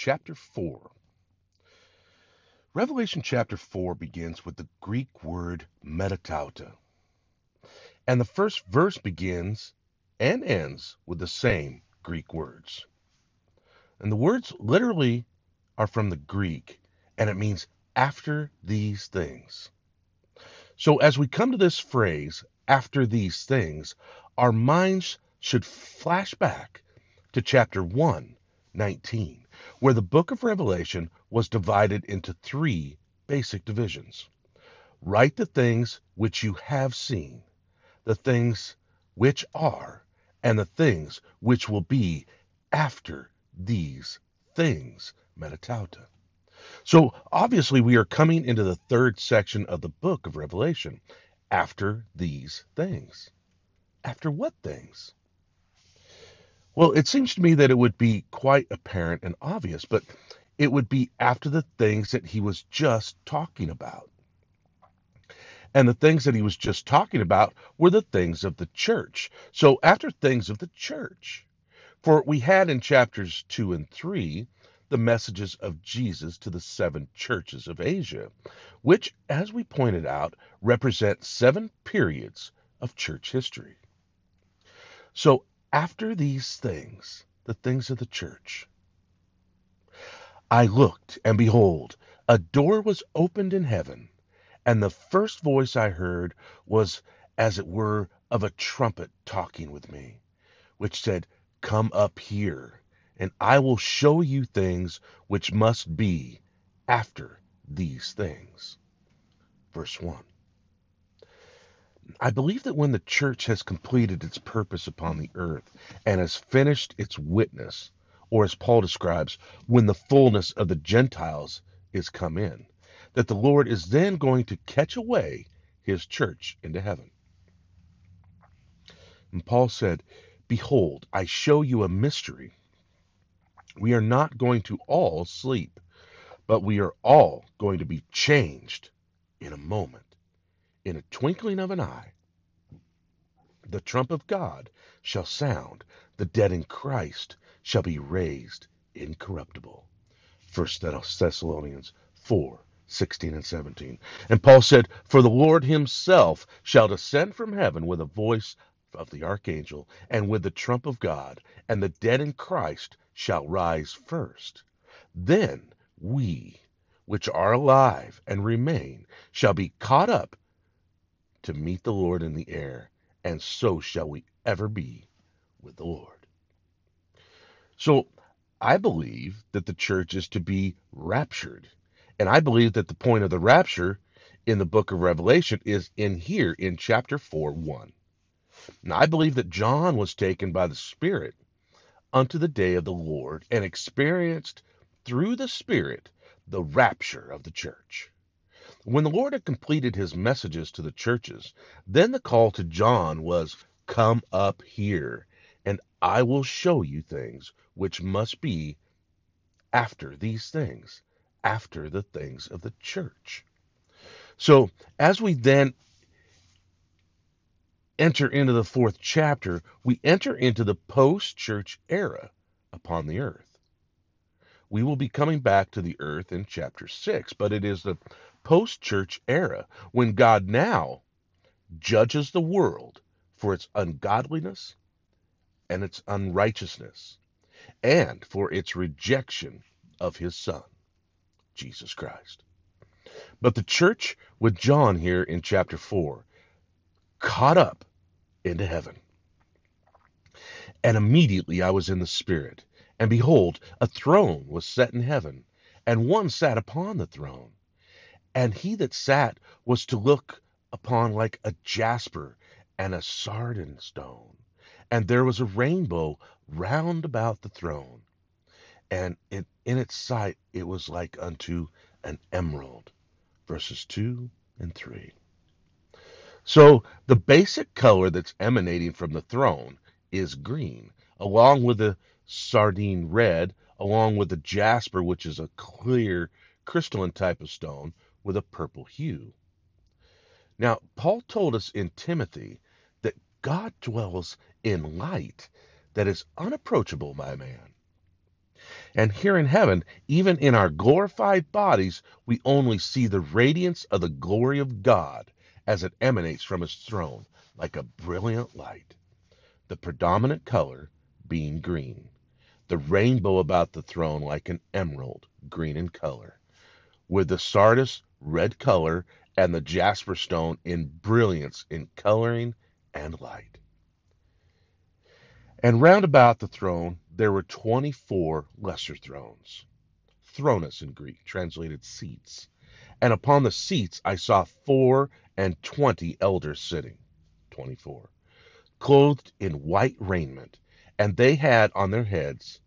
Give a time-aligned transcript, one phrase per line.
[0.00, 0.92] Chapter 4.
[2.72, 6.74] Revelation chapter 4 begins with the Greek word metatauta.
[8.06, 9.74] And the first verse begins
[10.20, 12.86] and ends with the same Greek words.
[13.98, 15.26] And the words literally
[15.76, 16.80] are from the Greek,
[17.18, 19.72] and it means after these things.
[20.76, 23.96] So as we come to this phrase, after these things,
[24.38, 26.82] our minds should flash back
[27.32, 28.36] to chapter 1,
[28.74, 29.44] 19,
[29.80, 34.28] where the book of Revelation was divided into three basic divisions.
[35.02, 37.42] Write the things which you have seen,
[38.04, 38.76] the things
[39.14, 40.04] which are,
[40.42, 42.26] and the things which will be
[42.72, 44.18] after these
[44.54, 46.06] things, metatauta.
[46.84, 51.00] So obviously we are coming into the third section of the book of Revelation,
[51.50, 53.30] after these things.
[54.04, 55.14] After what things?
[56.78, 60.04] Well, it seems to me that it would be quite apparent and obvious, but
[60.58, 64.08] it would be after the things that he was just talking about.
[65.74, 69.28] And the things that he was just talking about were the things of the church.
[69.50, 71.44] So after things of the church,
[72.00, 74.46] for we had in chapters 2 and 3
[74.88, 78.30] the messages of Jesus to the seven churches of Asia,
[78.82, 83.74] which, as we pointed out, represent seven periods of church history.
[85.12, 88.68] So after these things, the things of the church,
[90.50, 91.96] I looked, and behold,
[92.28, 94.08] a door was opened in heaven,
[94.64, 96.34] and the first voice I heard
[96.66, 97.02] was
[97.36, 100.20] as it were of a trumpet talking with me,
[100.78, 101.26] which said,
[101.60, 102.80] Come up here,
[103.16, 106.40] and I will show you things which must be
[106.86, 108.78] after these things.
[109.74, 110.24] Verse 1.
[112.20, 115.72] I believe that when the church has completed its purpose upon the earth
[116.06, 117.90] and has finished its witness,
[118.30, 122.66] or as Paul describes, when the fullness of the Gentiles is come in,
[123.14, 125.46] that the Lord is then going to catch away
[125.82, 127.10] his church into heaven.
[129.32, 130.02] And Paul said,
[130.48, 132.56] Behold, I show you a mystery.
[133.76, 135.78] We are not going to all sleep,
[136.46, 138.90] but we are all going to be changed
[139.40, 140.07] in a moment,
[140.84, 142.12] in a twinkling of an eye.
[143.68, 144.70] The trump of God
[145.02, 145.84] shall sound,
[146.16, 149.86] the dead in Christ shall be raised incorruptible.
[150.54, 150.66] 1
[151.18, 153.98] Thessalonians 4 16 and 17.
[154.30, 158.56] And Paul said, For the Lord himself shall descend from heaven with a voice
[158.94, 163.46] of the archangel, and with the trump of God, and the dead in Christ shall
[163.46, 164.62] rise first.
[165.14, 166.62] Then we,
[167.04, 170.36] which are alive and remain, shall be caught up
[171.42, 172.90] to meet the Lord in the air,
[173.24, 175.08] and so shall we ever be
[175.60, 176.26] with the Lord.
[177.76, 178.08] So
[178.60, 181.68] I believe that the church is to be raptured.
[182.18, 184.00] And I believe that the point of the rapture
[184.46, 187.92] in the book of Revelation is in here in chapter 4 1.
[188.82, 191.34] Now, I believe that John was taken by the Spirit
[192.12, 194.62] unto the day of the Lord and experienced
[195.04, 196.10] through the Spirit
[196.48, 198.10] the rapture of the church.
[198.90, 201.52] When the Lord had completed his messages to the churches,
[201.86, 203.54] then the call to John was,
[203.84, 205.26] Come up here,
[205.62, 208.78] and I will show you things which must be
[209.74, 211.02] after these things,
[211.44, 213.44] after the things of the church.
[214.38, 215.74] So, as we then
[217.98, 222.30] enter into the fourth chapter, we enter into the post church era
[222.72, 223.58] upon the earth.
[224.70, 227.96] We will be coming back to the earth in chapter 6, but it is the
[228.48, 231.02] post church era when God now
[231.78, 233.02] judges the world
[233.36, 234.74] for its ungodliness
[235.68, 237.18] and its unrighteousness
[237.82, 239.62] and for its rejection
[240.00, 240.62] of his Son,
[241.54, 242.42] Jesus Christ.
[243.42, 246.24] But the church with John here in chapter 4
[247.18, 247.84] caught up
[248.44, 248.96] into heaven.
[250.82, 252.64] And immediately I was in the Spirit,
[252.98, 255.44] and behold, a throne was set in heaven,
[255.86, 257.50] and one sat upon the throne.
[258.40, 260.40] And he that sat was to look
[260.72, 262.36] upon like a jasper
[262.78, 264.36] and a sardine stone.
[264.92, 268.02] And there was a rainbow round about the throne.
[268.92, 271.66] And in, in its sight it was like unto
[272.04, 272.92] an emerald.
[273.48, 274.30] Verses 2
[274.60, 275.10] and 3.
[276.44, 279.80] So the basic color that's emanating from the throne
[280.12, 286.30] is green, along with the sardine red, along with the jasper, which is a clear
[286.64, 287.92] crystalline type of stone
[288.24, 289.32] with a purple hue.
[290.58, 292.60] Now, Paul told us in Timothy
[293.02, 295.48] that God dwells in light
[295.94, 297.74] that is unapproachable by man.
[298.94, 304.00] And here in heaven, even in our glorified bodies, we only see the radiance of
[304.00, 305.30] the glory of God
[305.66, 307.26] as it emanates from his throne
[307.56, 308.94] like a brilliant light,
[309.68, 310.90] the predominant color
[311.28, 312.08] being green,
[312.68, 316.40] the rainbow about the throne like an emerald, green in color,
[317.08, 319.04] with the sardius red color
[319.36, 322.54] and the jasper stone in brilliance in coloring
[322.94, 323.58] and light.
[325.62, 329.66] And round about the throne there were twenty four lesser thrones,
[330.24, 332.48] thrones in Greek, translated seats.
[333.00, 336.98] And upon the seats I saw four and twenty elders sitting,
[337.50, 338.10] 24,
[338.78, 340.58] clothed in white raiment,
[340.98, 342.60] and they had on their heads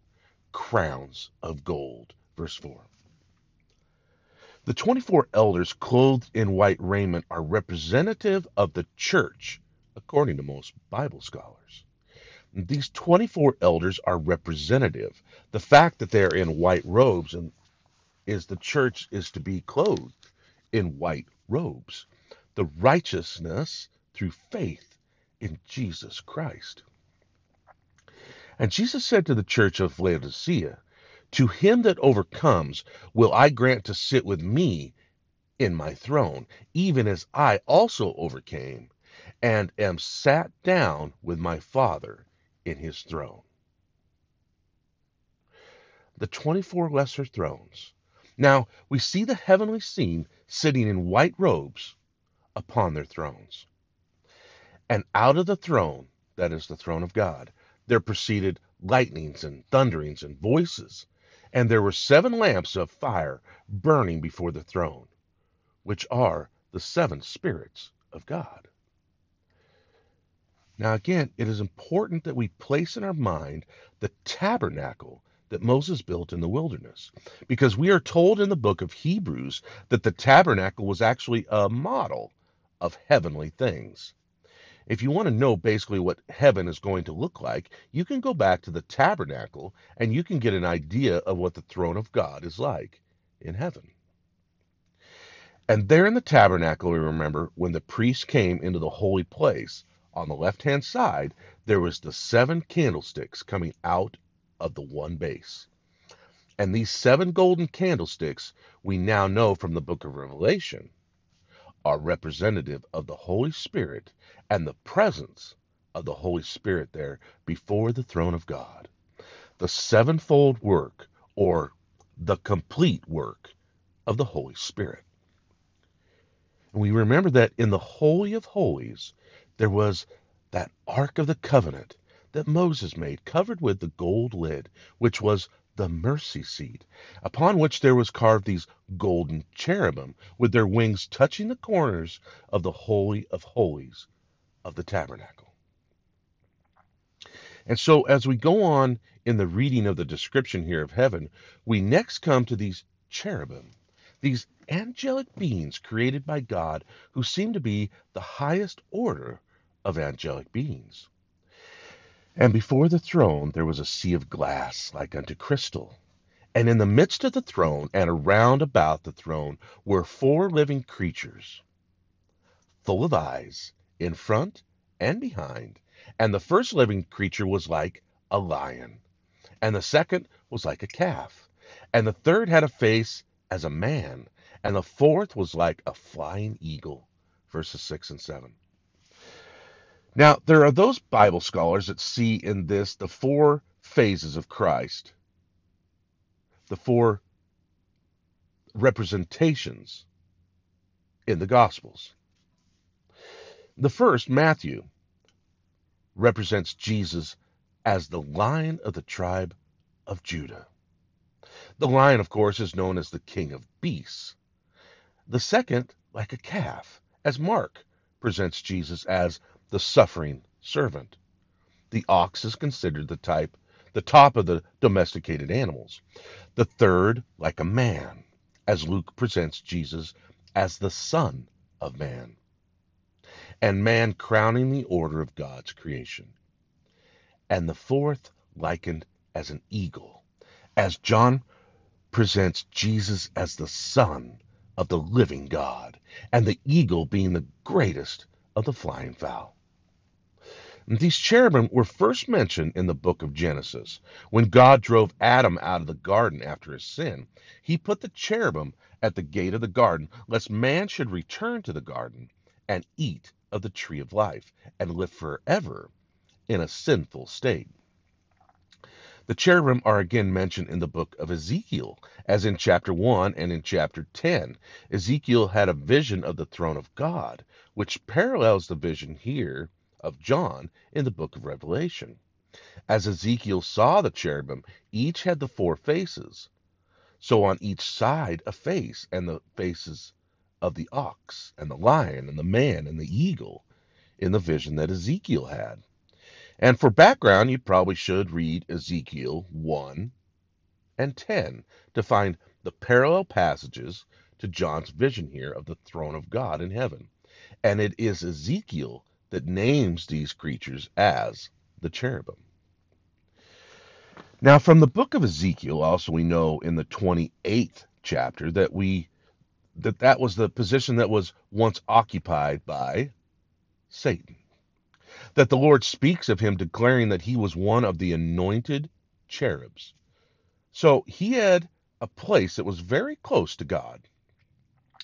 [0.51, 2.13] crowns of gold.
[2.37, 2.90] Verse 4.
[4.63, 9.59] The 24 elders clothed in white raiment are representative of the church,
[9.95, 11.83] according to most Bible scholars.
[12.53, 15.23] These 24 elders are representative.
[15.51, 17.51] The fact that they're in white robes and
[18.27, 20.27] is the church is to be clothed
[20.71, 22.05] in white robes.
[22.53, 24.95] The righteousness through faith
[25.39, 26.83] in Jesus Christ.
[28.59, 30.77] And Jesus said to the church of Laodicea,
[31.35, 32.83] To him that overcomes
[33.13, 34.93] will I grant to sit with me
[35.57, 38.89] in my throne, even as I also overcame
[39.41, 42.25] and am sat down with my Father
[42.65, 43.41] in his throne.
[46.17, 47.93] The 24 lesser thrones.
[48.37, 51.95] Now we see the heavenly scene sitting in white robes
[52.55, 53.67] upon their thrones.
[54.89, 57.53] And out of the throne, that is the throne of God,
[57.87, 61.05] there proceeded lightnings and thunderings and voices.
[61.53, 65.07] And there were seven lamps of fire burning before the throne,
[65.83, 68.67] which are the seven spirits of God.
[70.77, 73.65] Now, again, it is important that we place in our mind
[73.99, 77.11] the tabernacle that Moses built in the wilderness,
[77.47, 81.69] because we are told in the book of Hebrews that the tabernacle was actually a
[81.69, 82.31] model
[82.79, 84.13] of heavenly things.
[84.87, 88.19] If you want to know basically what heaven is going to look like, you can
[88.19, 91.97] go back to the tabernacle and you can get an idea of what the throne
[91.97, 93.01] of God is like
[93.39, 93.91] in heaven.
[95.69, 99.85] And there in the tabernacle, we remember, when the priest came into the holy place,
[100.13, 101.33] on the left hand side,
[101.65, 104.17] there was the seven candlesticks coming out
[104.59, 105.67] of the one base.
[106.57, 108.51] And these seven golden candlesticks,
[108.83, 110.89] we now know from the book of Revelation,
[111.83, 114.11] are representative of the Holy Spirit
[114.49, 115.55] and the presence
[115.95, 118.87] of the Holy Spirit there before the throne of God.
[119.57, 121.73] The sevenfold work, or
[122.17, 123.51] the complete work
[124.07, 125.03] of the Holy Spirit.
[126.73, 129.13] And we remember that in the Holy of Holies,
[129.57, 130.05] there was
[130.51, 131.97] that Ark of the Covenant
[132.31, 136.85] that Moses made, covered with the gold lid, which was the mercy seat,
[137.23, 142.19] upon which there was carved these golden cherubim, with their wings touching the corners
[142.49, 144.07] of the Holy of Holies
[144.63, 145.53] of the tabernacle.
[147.65, 151.29] And so, as we go on in the reading of the description here of heaven,
[151.65, 153.71] we next come to these cherubim,
[154.21, 159.39] these angelic beings created by God who seem to be the highest order
[159.85, 161.07] of angelic beings.
[162.37, 165.99] And before the throne there was a sea of glass like unto crystal.
[166.55, 170.83] And in the midst of the throne and around about the throne were four living
[170.83, 171.61] creatures,
[172.83, 174.63] full of eyes, in front
[174.97, 175.79] and behind.
[176.17, 179.01] And the first living creature was like a lion,
[179.61, 181.49] and the second was like a calf,
[181.93, 184.29] and the third had a face as a man,
[184.63, 187.09] and the fourth was like a flying eagle.
[187.49, 188.53] Verses 6 and 7.
[190.15, 195.13] Now, there are those Bible scholars that see in this the four phases of Christ,
[196.67, 197.21] the four
[198.73, 200.05] representations
[201.25, 202.13] in the Gospels.
[203.77, 204.83] The first, Matthew,
[206.15, 207.37] represents Jesus
[207.85, 209.55] as the lion of the tribe
[210.05, 210.67] of Judah.
[211.77, 214.35] The lion, of course, is known as the king of beasts.
[215.27, 217.85] The second, like a calf, as Mark
[218.19, 219.39] presents Jesus as
[219.71, 221.15] the suffering servant.
[221.91, 223.55] The ox is considered the type,
[223.93, 226.01] the top of the domesticated animals.
[226.55, 228.25] The third, like a man,
[228.67, 230.13] as Luke presents Jesus
[230.53, 231.47] as the Son
[231.79, 232.35] of Man,
[233.61, 236.33] and man crowning the order of God's creation.
[237.49, 240.23] And the fourth, likened as an eagle,
[240.75, 241.43] as John
[242.11, 244.41] presents Jesus as the Son
[244.77, 245.97] of the living God,
[246.33, 249.55] and the eagle being the greatest of the flying fowl.
[250.87, 253.99] These cherubim were first mentioned in the book of Genesis.
[254.31, 257.27] When God drove Adam out of the garden after his sin,
[257.61, 261.71] he put the cherubim at the gate of the garden, lest man should return to
[261.71, 262.31] the garden
[262.67, 265.91] and eat of the tree of life and live forever
[266.49, 267.69] in a sinful state.
[269.27, 273.51] The cherubim are again mentioned in the book of Ezekiel, as in chapter 1 and
[273.51, 274.57] in chapter 10.
[274.89, 277.45] Ezekiel had a vision of the throne of God,
[277.75, 279.69] which parallels the vision here
[280.01, 282.19] of John in the book of Revelation.
[282.89, 286.49] As Ezekiel saw the cherubim, each had the four faces.
[287.19, 290.11] So on each side a face, and the faces
[290.61, 293.63] of the ox, and the lion, and the man, and the eagle
[294.17, 295.85] in the vision that Ezekiel had.
[296.59, 300.11] And for background, you probably should read Ezekiel 1
[300.97, 304.05] and 10 to find the parallel passages
[304.37, 307.09] to John's vision here of the throne of God in heaven.
[307.63, 311.49] And it is Ezekiel that names these creatures as
[311.81, 312.35] the cherubim.
[314.41, 319.07] Now, from the book of Ezekiel, also we know in the 28th chapter that we
[319.75, 323.11] that that was the position that was once occupied by
[323.89, 324.35] Satan.
[325.35, 328.89] That the Lord speaks of him declaring that he was one of the anointed
[329.27, 329.93] cherubs.
[330.71, 331.69] So he had
[332.01, 334.01] a place that was very close to God.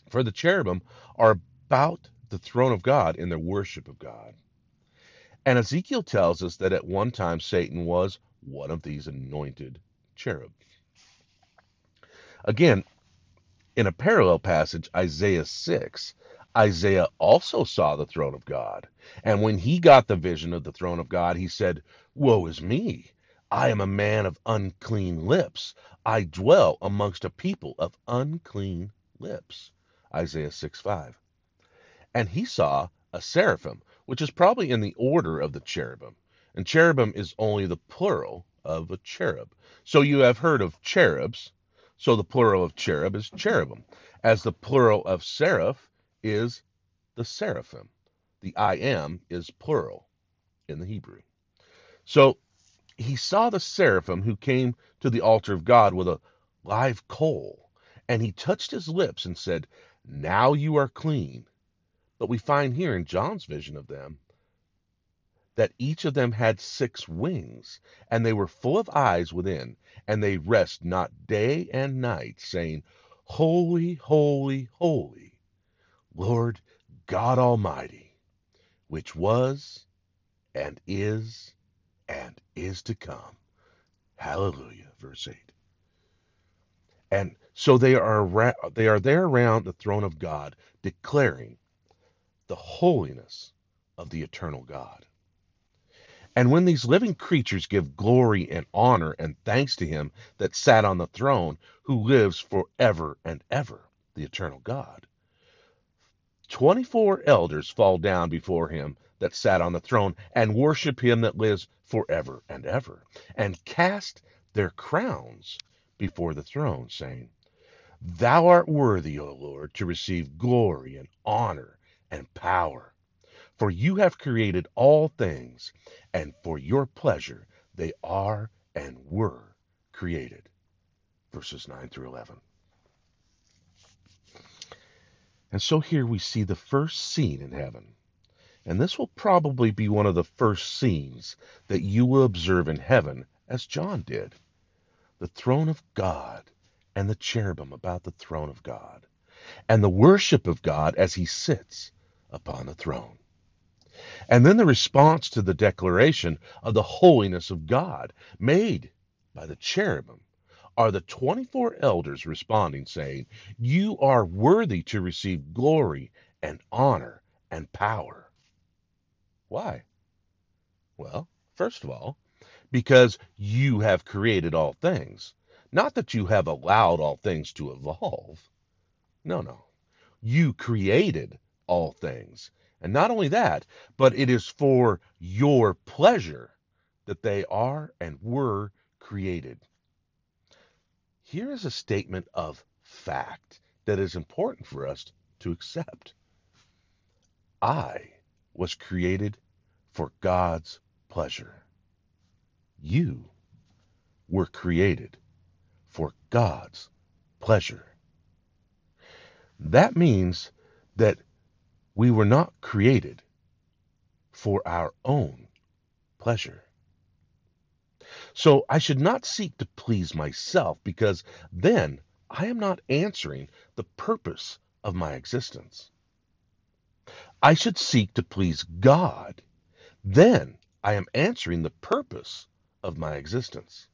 [0.09, 0.81] For the cherubim
[1.15, 4.33] are about the throne of God in their worship of God.
[5.45, 9.79] And Ezekiel tells us that at one time Satan was one of these anointed
[10.15, 10.53] cherubs.
[12.43, 12.83] Again,
[13.75, 16.15] in a parallel passage, Isaiah 6,
[16.57, 18.87] Isaiah also saw the throne of God.
[19.23, 21.83] And when he got the vision of the throne of God, he said,
[22.15, 23.11] Woe is me!
[23.51, 25.73] I am a man of unclean lips.
[26.05, 29.71] I dwell amongst a people of unclean lips.
[30.13, 31.17] Isaiah 6 5
[32.13, 36.15] and he saw a seraphim, which is probably in the order of the cherubim.
[36.55, 39.53] And cherubim is only the plural of a cherub.
[39.83, 41.51] So you have heard of cherubs,
[41.97, 43.85] so the plural of cherub is cherubim,
[44.23, 45.89] as the plural of seraph
[46.23, 46.63] is
[47.15, 47.89] the seraphim.
[48.41, 50.07] The I am is plural
[50.67, 51.21] in the Hebrew.
[52.05, 52.37] So
[52.97, 56.19] he saw the seraphim who came to the altar of God with a
[56.63, 57.69] live coal,
[58.07, 59.67] and he touched his lips and said,
[60.05, 61.47] Now you are clean
[62.19, 64.19] but we find here in John's vision of them
[65.55, 69.75] that each of them had six wings, and they were full of eyes within,
[70.07, 72.83] and they rest not day and night, saying,
[73.25, 75.33] Holy, holy, holy,
[76.15, 76.61] Lord
[77.07, 78.15] God Almighty,
[78.87, 79.85] which was,
[80.53, 81.53] and is,
[82.07, 83.35] and is to come.
[84.15, 84.91] Hallelujah.
[84.99, 85.35] Verse 8.
[87.11, 91.57] And so they are, they are there around the throne of God, declaring
[92.47, 93.51] the holiness
[93.97, 95.05] of the eternal God.
[96.35, 100.85] And when these living creatures give glory and honor and thanks to him that sat
[100.85, 105.07] on the throne, who lives forever and ever, the eternal God,
[106.49, 111.37] 24 elders fall down before him that sat on the throne and worship him that
[111.37, 113.03] lives forever and ever,
[113.35, 114.21] and cast
[114.53, 115.57] their crowns
[115.97, 117.29] before the throne, saying,
[117.99, 121.76] Thou art worthy, O Lord, to receive glory and honor
[122.11, 122.93] and power.
[123.57, 125.73] For you have created all things,
[126.13, 129.55] and for your pleasure they are and were
[129.91, 130.49] created.
[131.31, 132.37] Verses 9 through 11.
[135.51, 137.95] And so here we see the first scene in heaven.
[138.65, 141.37] And this will probably be one of the first scenes
[141.67, 144.35] that you will observe in heaven, as John did.
[145.19, 146.51] The throne of God
[146.95, 149.05] and the cherubim about the throne of God,
[149.69, 151.91] and the worship of God as he sits
[152.29, 153.17] upon the throne.
[154.29, 158.91] And then the response to the declaration of the holiness of God made
[159.33, 160.21] by the cherubim
[160.77, 163.25] are the 24 elders responding, saying,
[163.57, 166.11] You are worthy to receive glory
[166.43, 168.31] and honor and power.
[169.47, 169.83] Why?
[170.97, 172.17] Well, first of all,
[172.71, 175.33] because you have created all things.
[175.71, 178.49] Not that you have allowed all things to evolve.
[179.23, 179.65] No, no.
[180.21, 182.51] You created all things.
[182.81, 183.65] And not only that,
[183.97, 186.51] but it is for your pleasure
[187.05, 189.59] that they are and were created.
[191.23, 196.13] Here is a statement of fact that is important for us to accept.
[197.61, 198.11] I
[198.53, 199.37] was created
[199.91, 201.63] for God's pleasure.
[202.79, 203.29] You
[204.29, 205.17] were created
[205.89, 206.89] for God's
[207.39, 207.95] pleasure.
[209.59, 210.51] That means
[210.95, 211.19] that
[211.97, 213.23] we were not created
[214.31, 215.47] for our own
[216.19, 216.63] pleasure.
[218.35, 221.99] So I should not seek to please myself because then
[222.29, 225.89] I am not answering the purpose of my existence.
[227.41, 229.41] I should seek to please God.
[230.03, 232.45] Then I am answering the purpose
[232.83, 233.87] of my existence.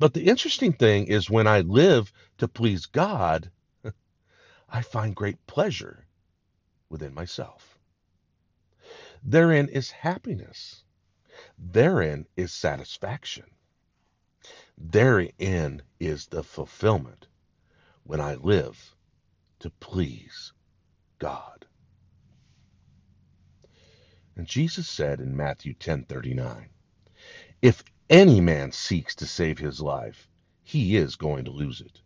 [0.00, 3.52] But the interesting thing is when I live to please God,
[4.68, 6.05] I find great pleasure
[6.88, 7.78] within myself.
[9.22, 10.84] Therein is happiness.
[11.58, 13.46] Therein is satisfaction.
[14.78, 17.28] Therein is the fulfillment
[18.04, 18.94] when I live
[19.60, 20.52] to please
[21.18, 21.66] God.
[24.36, 26.68] And Jesus said in Matthew 10:39,
[27.62, 30.28] "If any man seeks to save his life,
[30.62, 32.00] he is going to lose it.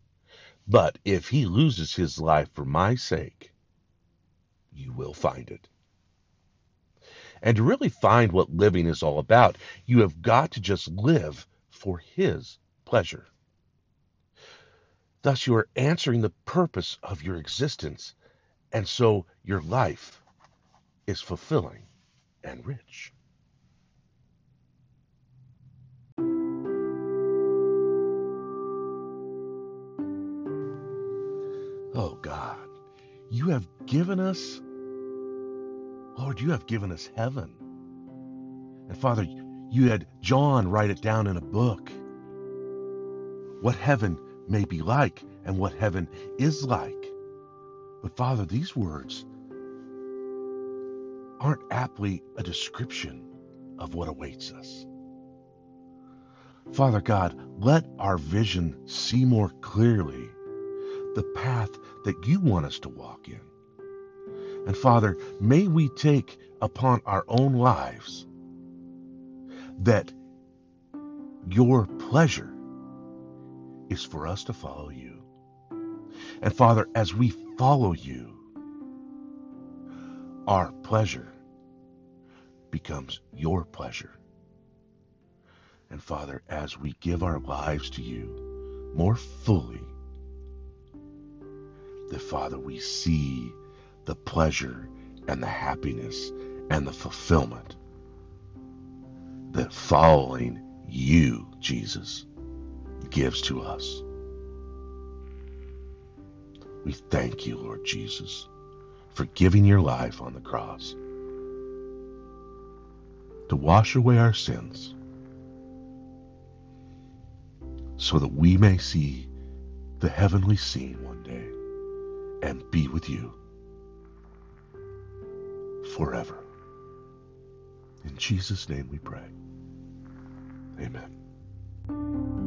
[0.67, 3.53] But if he loses his life for my sake,
[4.73, 5.69] you will find it."
[7.43, 11.47] And to really find what living is all about, you have got to just live
[11.71, 13.29] for His pleasure.
[15.23, 18.15] Thus, you are answering the purpose of your existence,
[18.73, 20.23] and so your life
[21.07, 21.87] is fulfilling
[22.45, 23.13] and rich.
[33.31, 34.61] You have given us
[36.19, 37.55] Lord, you have given us heaven.
[38.89, 39.27] And Father,
[39.71, 41.91] you had John write it down in a book.
[43.63, 46.09] What heaven may be like and what heaven
[46.39, 47.07] is like.
[48.03, 49.25] But Father, these words
[51.41, 53.25] aren't aptly a description
[53.79, 54.85] of what awaits us.
[56.73, 60.29] Father God, let our vision see more clearly
[61.15, 61.71] the path
[62.05, 63.41] that you want us to walk in.
[64.67, 68.27] And Father, may we take upon our own lives
[69.81, 70.13] that
[71.49, 72.53] your pleasure
[73.89, 75.23] is for us to follow you.
[76.43, 78.37] And Father, as we follow you,
[80.47, 81.33] our pleasure
[82.71, 84.19] becomes your pleasure.
[85.91, 89.83] And Father, as we give our lives to you more fully,
[92.11, 93.53] that Father, we see
[94.05, 94.89] the pleasure
[95.29, 96.31] and the happiness
[96.71, 97.77] and the fulfillment
[99.53, 102.27] that following you, Jesus,
[103.11, 104.03] gives to us.
[106.85, 108.49] We thank you, Lord Jesus,
[109.15, 110.95] for giving your life on the cross
[113.49, 114.95] to wash away our sins
[117.97, 119.29] so that we may see
[119.99, 121.45] the heavenly scene one day
[122.43, 123.33] and be with you
[125.97, 126.45] forever.
[128.05, 129.29] In Jesus' name we pray.
[130.81, 132.40] Amen.